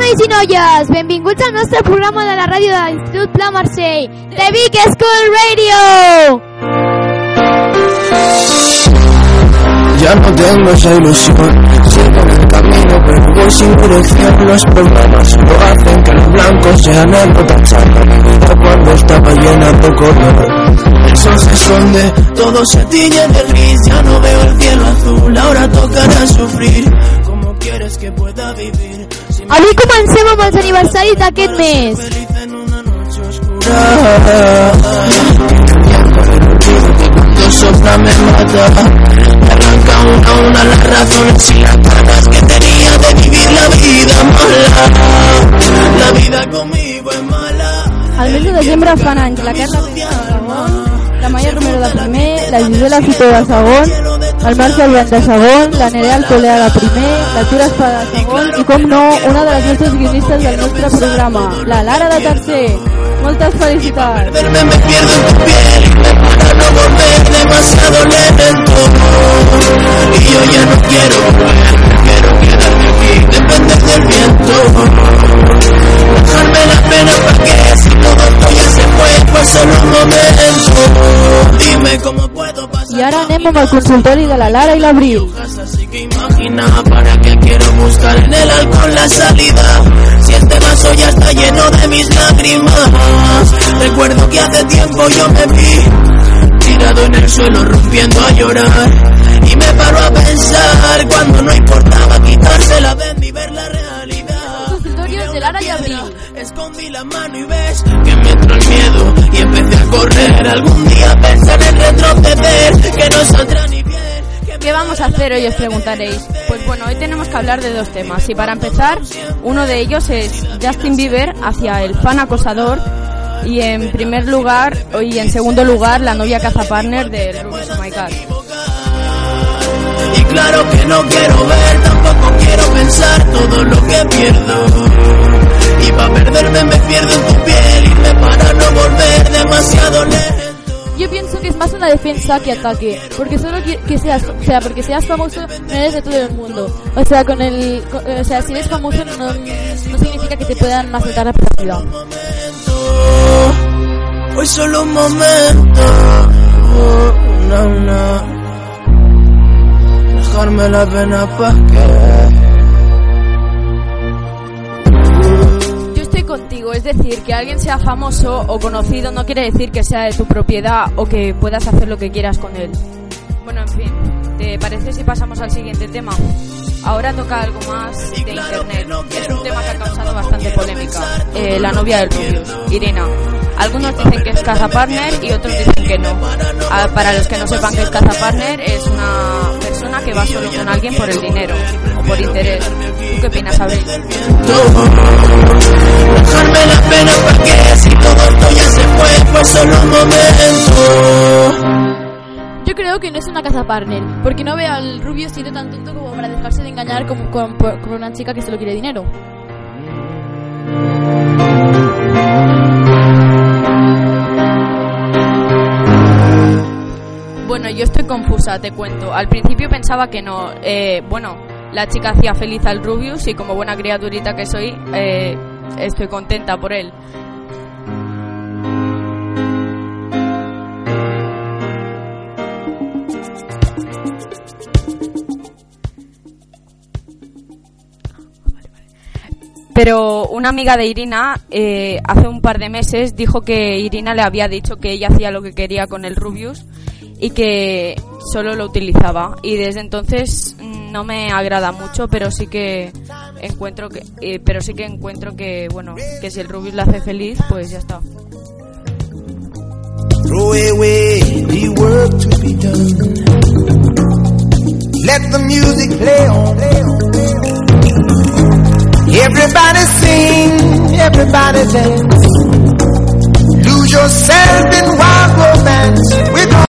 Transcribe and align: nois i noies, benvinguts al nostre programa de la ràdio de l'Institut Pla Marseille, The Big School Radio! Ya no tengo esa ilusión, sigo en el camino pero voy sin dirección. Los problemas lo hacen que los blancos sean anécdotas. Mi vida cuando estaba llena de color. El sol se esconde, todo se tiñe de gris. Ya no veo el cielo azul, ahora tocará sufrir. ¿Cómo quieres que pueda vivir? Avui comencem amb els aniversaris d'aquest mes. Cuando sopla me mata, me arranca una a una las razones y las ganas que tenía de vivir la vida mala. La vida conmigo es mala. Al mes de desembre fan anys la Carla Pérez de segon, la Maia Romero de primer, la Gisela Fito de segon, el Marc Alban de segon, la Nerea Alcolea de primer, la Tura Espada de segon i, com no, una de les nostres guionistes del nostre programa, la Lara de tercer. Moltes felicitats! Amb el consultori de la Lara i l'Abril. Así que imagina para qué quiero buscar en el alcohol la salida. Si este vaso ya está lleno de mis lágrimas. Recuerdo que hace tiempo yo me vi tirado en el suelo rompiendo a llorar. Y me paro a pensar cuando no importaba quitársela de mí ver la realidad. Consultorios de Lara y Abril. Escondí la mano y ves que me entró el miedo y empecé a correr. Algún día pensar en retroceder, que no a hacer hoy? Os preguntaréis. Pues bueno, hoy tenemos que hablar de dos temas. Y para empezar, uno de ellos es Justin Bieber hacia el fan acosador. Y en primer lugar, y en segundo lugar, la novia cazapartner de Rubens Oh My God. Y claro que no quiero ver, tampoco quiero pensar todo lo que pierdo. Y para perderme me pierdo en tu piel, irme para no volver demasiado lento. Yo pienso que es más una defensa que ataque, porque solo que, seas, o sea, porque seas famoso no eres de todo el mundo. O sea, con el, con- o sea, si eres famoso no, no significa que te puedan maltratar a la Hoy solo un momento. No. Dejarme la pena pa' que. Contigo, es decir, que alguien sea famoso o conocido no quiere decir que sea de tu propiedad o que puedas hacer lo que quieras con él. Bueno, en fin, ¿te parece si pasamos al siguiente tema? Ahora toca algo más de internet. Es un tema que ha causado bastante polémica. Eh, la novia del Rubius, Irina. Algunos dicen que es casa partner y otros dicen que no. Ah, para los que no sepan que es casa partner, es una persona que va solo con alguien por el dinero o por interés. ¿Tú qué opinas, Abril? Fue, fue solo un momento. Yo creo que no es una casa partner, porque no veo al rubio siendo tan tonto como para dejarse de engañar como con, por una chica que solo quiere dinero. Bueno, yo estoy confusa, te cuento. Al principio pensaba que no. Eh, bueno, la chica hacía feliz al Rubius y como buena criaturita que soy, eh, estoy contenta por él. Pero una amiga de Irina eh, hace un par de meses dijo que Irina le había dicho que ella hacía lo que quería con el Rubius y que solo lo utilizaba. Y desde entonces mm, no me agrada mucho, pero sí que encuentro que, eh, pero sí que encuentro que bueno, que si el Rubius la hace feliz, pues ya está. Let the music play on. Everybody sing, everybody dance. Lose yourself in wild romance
nois 0.00 0.20
i 0.24 0.28
noies, 0.28 0.90
benvinguts 0.90 1.42
al 1.46 1.52
nostre 1.54 1.82
programa 1.82 2.24
de 2.28 2.36
la 2.40 2.46
ràdio 2.50 2.70
de 2.72 2.82
l'Institut 2.86 3.30
Pla 3.36 3.50
Marseille, 3.50 4.08
The 4.36 4.48
Big 4.56 4.74
School 4.94 5.24
Radio! 5.38 5.80
Ya 10.02 10.14
no 10.16 10.34
tengo 10.34 10.70
esa 10.70 10.94
ilusión, 10.94 11.52
sigo 11.88 12.20
en 12.20 12.30
el 12.30 12.48
camino 12.48 12.94
pero 13.06 13.34
voy 13.34 13.50
sin 13.50 13.76
dirección. 13.76 14.46
Los 14.46 14.64
problemas 14.64 15.36
lo 15.36 15.56
hacen 15.60 16.02
que 16.02 16.12
los 16.12 16.28
blancos 16.28 16.82
sean 16.82 17.14
anécdotas. 17.14 17.74
Mi 18.06 18.30
vida 18.30 18.54
cuando 18.62 18.92
estaba 18.92 19.32
llena 19.34 19.72
de 19.72 19.94
color. 19.94 20.74
El 21.08 21.16
sol 21.16 21.38
se 21.38 21.52
esconde, 21.52 22.12
todo 22.34 22.64
se 22.66 22.84
tiñe 22.86 23.28
de 23.28 23.42
gris. 23.48 23.80
Ya 23.86 24.02
no 24.02 24.20
veo 24.20 24.42
el 24.42 24.60
cielo 24.60 24.86
azul, 24.86 25.38
ahora 25.38 25.70
tocará 25.70 26.26
sufrir. 26.26 26.90
¿Cómo 27.24 27.54
quieres 27.58 27.98
que 27.98 28.12
pueda 28.12 28.52
vivir? 28.52 29.08
Avui 29.48 29.74
comencem 29.76 30.28
amb 30.32 30.40
els 30.46 30.56
aniversaris 30.56 31.16
d'aquest 31.20 31.52
mes. 31.58 31.98
Cuando 37.24 37.50
sopla 37.50 37.98
me 37.98 38.14
mata, 38.24 38.64
me 39.40 39.50
arranca 39.52 39.94
una 40.00 40.28
a 40.28 40.48
una 40.48 40.64
las 40.64 40.84
razones 40.84 41.50
y 41.50 41.54
las 41.60 41.76
ganas 41.76 42.28
que 42.28 42.40
tenía 42.46 42.98
de 42.98 43.14
vivir 43.22 43.48
la 43.52 43.68
vida 43.68 44.24
mala. 44.24 44.72
La 45.98 46.10
vida 46.18 46.50
conmigo 46.50 47.10
es 47.12 47.22
mala. 47.22 47.84
Al 48.18 48.32
mes 48.32 48.44
de 48.44 48.52
desembre 48.52 48.96
fan 48.96 49.18
anys 49.18 49.42
la 49.44 49.52
Carla 49.52 49.80
Pérez 49.82 50.08
de 50.08 50.16
segon, 50.32 50.84
la 51.20 51.28
Maia 51.28 51.50
Romero 51.52 51.80
de 51.80 51.90
primer, 51.90 52.50
la 52.50 52.66
Gisela 52.66 53.02
Fito 53.02 53.24
de 53.24 53.44
segon, 53.44 54.23
el 54.46 54.56
Marc 54.56 54.78
Alban 54.78 55.08
de 55.08 55.22
segon, 55.22 55.78
la 55.78 55.90
Nerea 55.90 56.16
Alcolea 56.16 56.64
de 56.64 56.70
primer, 56.78 57.18
la 57.34 57.44
Tura 57.48 57.64
Espada 57.66 58.00
de 58.00 58.06
segon 58.18 58.48
i, 58.60 58.64
com 58.64 58.82
no, 58.88 59.02
una 59.30 59.44
de 59.44 59.50
les 59.50 59.64
nostres 59.70 59.94
guionistes 59.94 60.42
del 60.42 60.56
nostre 60.58 60.90
programa, 60.98 61.44
la 61.66 61.82
Lara 61.82 62.08
de 62.14 62.20
tercer. 62.28 62.66
Moltes 63.22 63.54
felicitats! 63.54 64.38
Amb 83.46 83.58
el 83.58 83.68
consultori 83.68 84.26
de 84.26 84.36
la 84.36 84.48
Lara 84.48 84.74
i 84.74 84.80
l'Abril. 84.80 85.26
Así 85.42 85.86
que 85.86 86.00
imagina 86.02 86.64
para 86.88 87.20
qué 87.20 87.36
quiero 87.40 87.72
buscar 87.72 88.16
en 88.18 88.32
el 88.32 88.50
alcohol 88.50 88.94
la 88.94 89.08
salida. 89.08 89.66
Si 90.22 90.32
este 90.32 90.58
vaso 90.60 90.94
ya 90.94 91.08
está 91.08 91.32
lleno 91.32 91.70
de 91.70 91.88
mis 91.88 92.14
lágrimas. 92.14 92.90
Recuerdo 93.80 94.30
que 94.30 94.40
hace 94.40 94.64
tiempo 94.64 95.08
yo 95.08 95.28
me 95.28 95.46
vi 95.46 96.64
tirado 96.64 97.04
en 97.04 97.14
el 97.14 97.28
suelo 97.28 97.64
rompiendo 97.64 98.20
a 98.20 98.30
llorar. 98.32 98.90
Y 99.50 99.56
me 99.56 99.72
paro 99.74 99.98
a 99.98 100.10
pensar 100.10 101.08
cuando 101.08 101.42
no 101.42 101.54
importaba 101.54 102.22
quitársela 102.22 102.94
de 102.94 103.14
mí 103.14 103.32
ver 103.32 103.52
la 103.52 103.68
realidad. 103.68 104.66
Consultorios 104.68 105.32
de 105.32 105.40
Lara 105.40 105.62
y 105.62 105.68
Abril. 105.68 106.14
Escondí 106.36 106.90
la 106.90 107.04
mano 107.04 107.38
y 107.38 107.44
ves 107.44 107.82
que 107.82 108.16
me 108.16 108.30
entró 108.30 108.56
el 108.56 108.68
miedo 108.68 109.14
y 109.32 109.36
empecé 109.38 109.76
a 109.76 109.84
correr. 109.84 110.48
Algún 110.48 110.88
día 110.88 111.16
pensar 111.20 111.62
en 111.62 111.76
retroceder, 111.78 112.90
que 112.96 113.08
no 113.10 113.24
a 115.04 115.08
hacer 115.08 115.32
hoy? 115.32 115.46
Os 115.46 115.54
preguntaréis. 115.54 116.26
Pues 116.48 116.64
bueno, 116.66 116.86
hoy 116.86 116.94
tenemos 116.96 117.28
que 117.28 117.36
hablar 117.36 117.60
de 117.60 117.72
dos 117.72 117.88
temas. 117.90 118.28
Y 118.28 118.34
para 118.34 118.52
empezar, 118.52 118.98
uno 119.42 119.66
de 119.66 119.80
ellos 119.80 120.08
es 120.08 120.46
Justin 120.62 120.96
Bieber 120.96 121.34
hacia 121.42 121.82
el 121.82 121.94
fan 121.94 122.18
acosador. 122.18 122.80
Y 123.44 123.60
en 123.60 123.90
primer 123.90 124.26
lugar, 124.26 124.76
y 125.02 125.18
en 125.18 125.30
segundo 125.30 125.62
lugar, 125.64 126.00
la 126.00 126.14
novia 126.14 126.40
cazapartner 126.40 127.10
de 127.10 127.42
Rubens 127.42 127.70
Oh 127.70 127.82
My 127.82 127.90
God. 127.90 128.10
Y 130.16 130.22
claro 130.24 130.70
que 130.70 130.84
no 130.86 131.02
quiero 131.06 131.46
ver, 131.46 131.82
tampoco 131.82 132.36
quiero 132.38 132.72
pensar 132.72 133.24
todo 133.30 133.64
lo 133.64 133.86
que 133.86 134.16
pierdo. 134.16 134.66
Y 135.86 135.92
para 135.92 136.14
perderme 136.14 136.64
me 136.64 136.76
pierdo 136.78 137.14
en 137.14 137.22
tu 137.26 137.44
piel, 137.44 137.84
irme 137.84 138.14
para 138.14 138.52
no 138.54 138.70
volver 138.70 139.30
demasiado 139.30 140.04
lento. 140.06 140.23
Yo 141.04 141.10
pienso 141.10 141.38
que 141.38 141.48
es 141.48 141.56
más 141.56 141.70
una 141.74 141.88
defensa 141.88 142.40
que 142.40 142.52
ataque, 142.52 142.98
porque 143.14 143.38
solo 143.38 143.58
que, 143.86 143.98
seas, 143.98 144.24
o 144.24 144.42
sea, 144.42 144.58
porque 144.62 144.82
seas 144.82 145.04
famoso 145.04 145.46
no 145.46 145.74
eres 145.74 145.92
de 145.92 146.00
todo 146.02 146.16
el 146.18 146.32
mundo. 146.32 146.80
O 146.96 147.04
sea, 147.04 147.22
con 147.26 147.42
el, 147.42 147.84
con- 147.90 148.06
o 148.10 148.24
sea, 148.24 148.40
si 148.40 148.52
eres 148.52 148.68
famoso 148.68 149.04
no, 149.04 149.14
no 149.34 149.98
significa 149.98 150.34
que 150.34 150.46
te 150.46 150.56
puedan 150.56 150.90
maltratar 150.90 151.28
a 151.28 151.62
la 151.62 151.82
Hoy 154.34 154.46
solo 154.46 154.82
un 154.82 154.94
momento. 154.94 155.82
No. 157.50 158.22
Dejarme 160.16 160.68
la 160.70 160.86
pena 160.86 161.36
pa' 161.36 161.54
que. 161.70 162.53
Contigo, 166.38 166.72
es 166.72 166.82
decir, 166.82 167.22
que 167.22 167.32
alguien 167.32 167.60
sea 167.60 167.78
famoso 167.78 168.44
o 168.48 168.58
conocido 168.58 169.12
no 169.12 169.24
quiere 169.24 169.42
decir 169.52 169.70
que 169.70 169.84
sea 169.84 170.06
de 170.06 170.12
tu 170.14 170.24
propiedad 170.26 170.86
o 170.96 171.06
que 171.06 171.32
puedas 171.32 171.64
hacer 171.68 171.86
lo 171.86 171.96
que 171.96 172.10
quieras 172.10 172.38
con 172.38 172.56
él. 172.56 172.72
Bueno, 173.44 173.60
en 173.60 173.68
fin, 173.68 173.92
¿te 174.36 174.58
parece 174.58 174.92
si 174.92 175.04
pasamos 175.04 175.38
al 175.38 175.52
siguiente 175.52 175.86
tema? 175.86 176.10
Ahora 176.82 177.12
toca 177.12 177.40
algo 177.40 177.60
más 177.68 178.10
de 178.10 178.32
internet. 178.32 178.88
Es 179.10 179.28
un 179.28 179.42
tema 179.44 179.62
que 179.62 179.70
ha 179.70 179.78
causado 179.78 180.12
bastante 180.12 180.50
polémica. 180.50 181.00
Eh, 181.36 181.58
la 181.60 181.70
novia 181.70 181.98
del 181.98 182.10
Rubius, 182.10 182.56
Irina. 182.72 183.06
Algunos 183.56 183.96
dicen 183.96 184.22
que 184.24 184.30
es 184.30 184.42
casa 184.42 184.68
partner 184.68 185.14
y 185.22 185.30
otros 185.30 185.56
dicen 185.56 185.86
que 185.86 185.98
no. 185.98 186.18
Ah, 186.68 186.88
para 186.92 187.12
los 187.12 187.28
que 187.28 187.38
no 187.38 187.46
sepan 187.46 187.74
que 187.74 187.82
es 187.82 187.90
casa 187.90 188.12
partner, 188.18 188.60
es 188.60 188.86
una 188.88 189.52
persona 189.60 190.02
que 190.02 190.12
va 190.12 190.26
solo 190.26 190.50
con 190.50 190.68
alguien 190.68 190.94
por 190.96 191.08
el 191.08 191.20
dinero 191.20 191.54
o 191.96 192.02
por 192.02 192.20
interés. 192.20 192.64
¿Tú 192.66 193.20
qué 193.20 193.26
opinas, 193.28 193.60
Abril? 193.60 193.84
Fue, 199.34 199.44
fue 199.44 199.44
solo 199.44 199.72
un 199.82 199.90
momento. 199.90 200.82
Yo 202.66 202.74
creo 202.74 202.98
que 203.00 203.10
no 203.10 203.18
es 203.18 203.26
una 203.26 203.42
casa 203.42 203.64
partner, 203.64 204.02
porque 204.22 204.44
no 204.44 204.56
veo 204.56 204.72
al 204.72 205.00
rubio 205.02 205.28
siendo 205.28 205.52
tan 205.52 205.70
tonto 205.70 205.94
como 205.94 206.12
para 206.12 206.28
dejarse 206.28 206.62
de 206.62 206.68
engañar 206.70 207.06
como 207.06 207.30
con, 207.30 207.56
por 207.56 207.88
una 207.88 208.12
chica 208.12 208.32
que 208.32 208.42
solo 208.42 208.56
quiere 208.56 208.74
dinero. 208.74 209.04
Bueno, 217.46 217.70
yo 217.70 217.84
estoy 217.84 218.04
confusa, 218.04 218.58
te 218.58 218.72
cuento. 218.72 219.12
Al 219.12 219.28
principio 219.28 219.68
pensaba 219.68 220.08
que 220.08 220.22
no. 220.22 220.50
Eh, 220.62 221.02
bueno, 221.08 221.36
la 221.72 221.86
chica 221.86 222.10
hacía 222.10 222.34
feliz 222.34 222.64
al 222.66 222.82
Rubius 222.82 223.28
y 223.28 223.34
como 223.34 223.54
buena 223.54 223.76
criaturita 223.76 224.34
que 224.34 224.46
soy, 224.46 224.74
eh, 224.94 225.36
estoy 225.78 226.08
contenta 226.08 226.56
por 226.56 226.72
él. 226.72 226.92
Pero 239.74 240.28
una 240.28 240.50
amiga 240.50 240.76
de 240.76 240.86
Irina 240.86 241.40
eh, 241.50 241.98
hace 242.04 242.28
un 242.28 242.40
par 242.40 242.58
de 242.58 242.68
meses 242.70 243.16
dijo 243.16 243.40
que 243.40 243.80
Irina 243.80 244.14
le 244.14 244.22
había 244.22 244.46
dicho 244.46 244.76
que 244.76 244.92
ella 244.92 245.08
hacía 245.08 245.32
lo 245.32 245.42
que 245.42 245.52
quería 245.52 245.88
con 245.88 246.04
el 246.04 246.14
Rubius 246.14 246.64
y 247.18 247.30
que 247.30 248.00
solo 248.32 248.54
lo 248.54 248.66
utilizaba. 248.66 249.36
Y 249.42 249.56
desde 249.56 249.80
entonces 249.80 250.56
mm, 250.60 250.92
no 250.92 251.02
me 251.02 251.32
agrada 251.32 251.72
mucho, 251.72 252.06
pero 252.06 252.30
sí 252.30 252.46
que 252.46 252.92
encuentro 253.40 253.88
que, 253.88 254.04
eh, 254.20 254.38
pero 254.38 254.60
sí 254.60 254.74
que 254.74 254.84
encuentro 254.84 255.34
que 255.34 255.68
bueno, 255.72 255.96
que 256.20 256.30
si 256.30 256.40
el 256.40 256.48
Rubius 256.48 256.74
la 256.74 256.84
hace 256.84 257.00
feliz, 257.00 257.38
pues 257.48 257.70
ya 257.70 257.78
está. 257.78 258.00
Let 265.04 265.30
the 265.30 265.38
music 265.38 265.98
play 265.98 266.28
on. 266.28 267.13
Everybody 269.24 269.82
sing, 270.00 271.00
everybody 271.00 271.64
dance. 271.72 272.26
Lose 273.66 273.90
yourself 273.90 274.66
in 274.78 274.84
wild 275.00 275.32
romance 275.40 276.12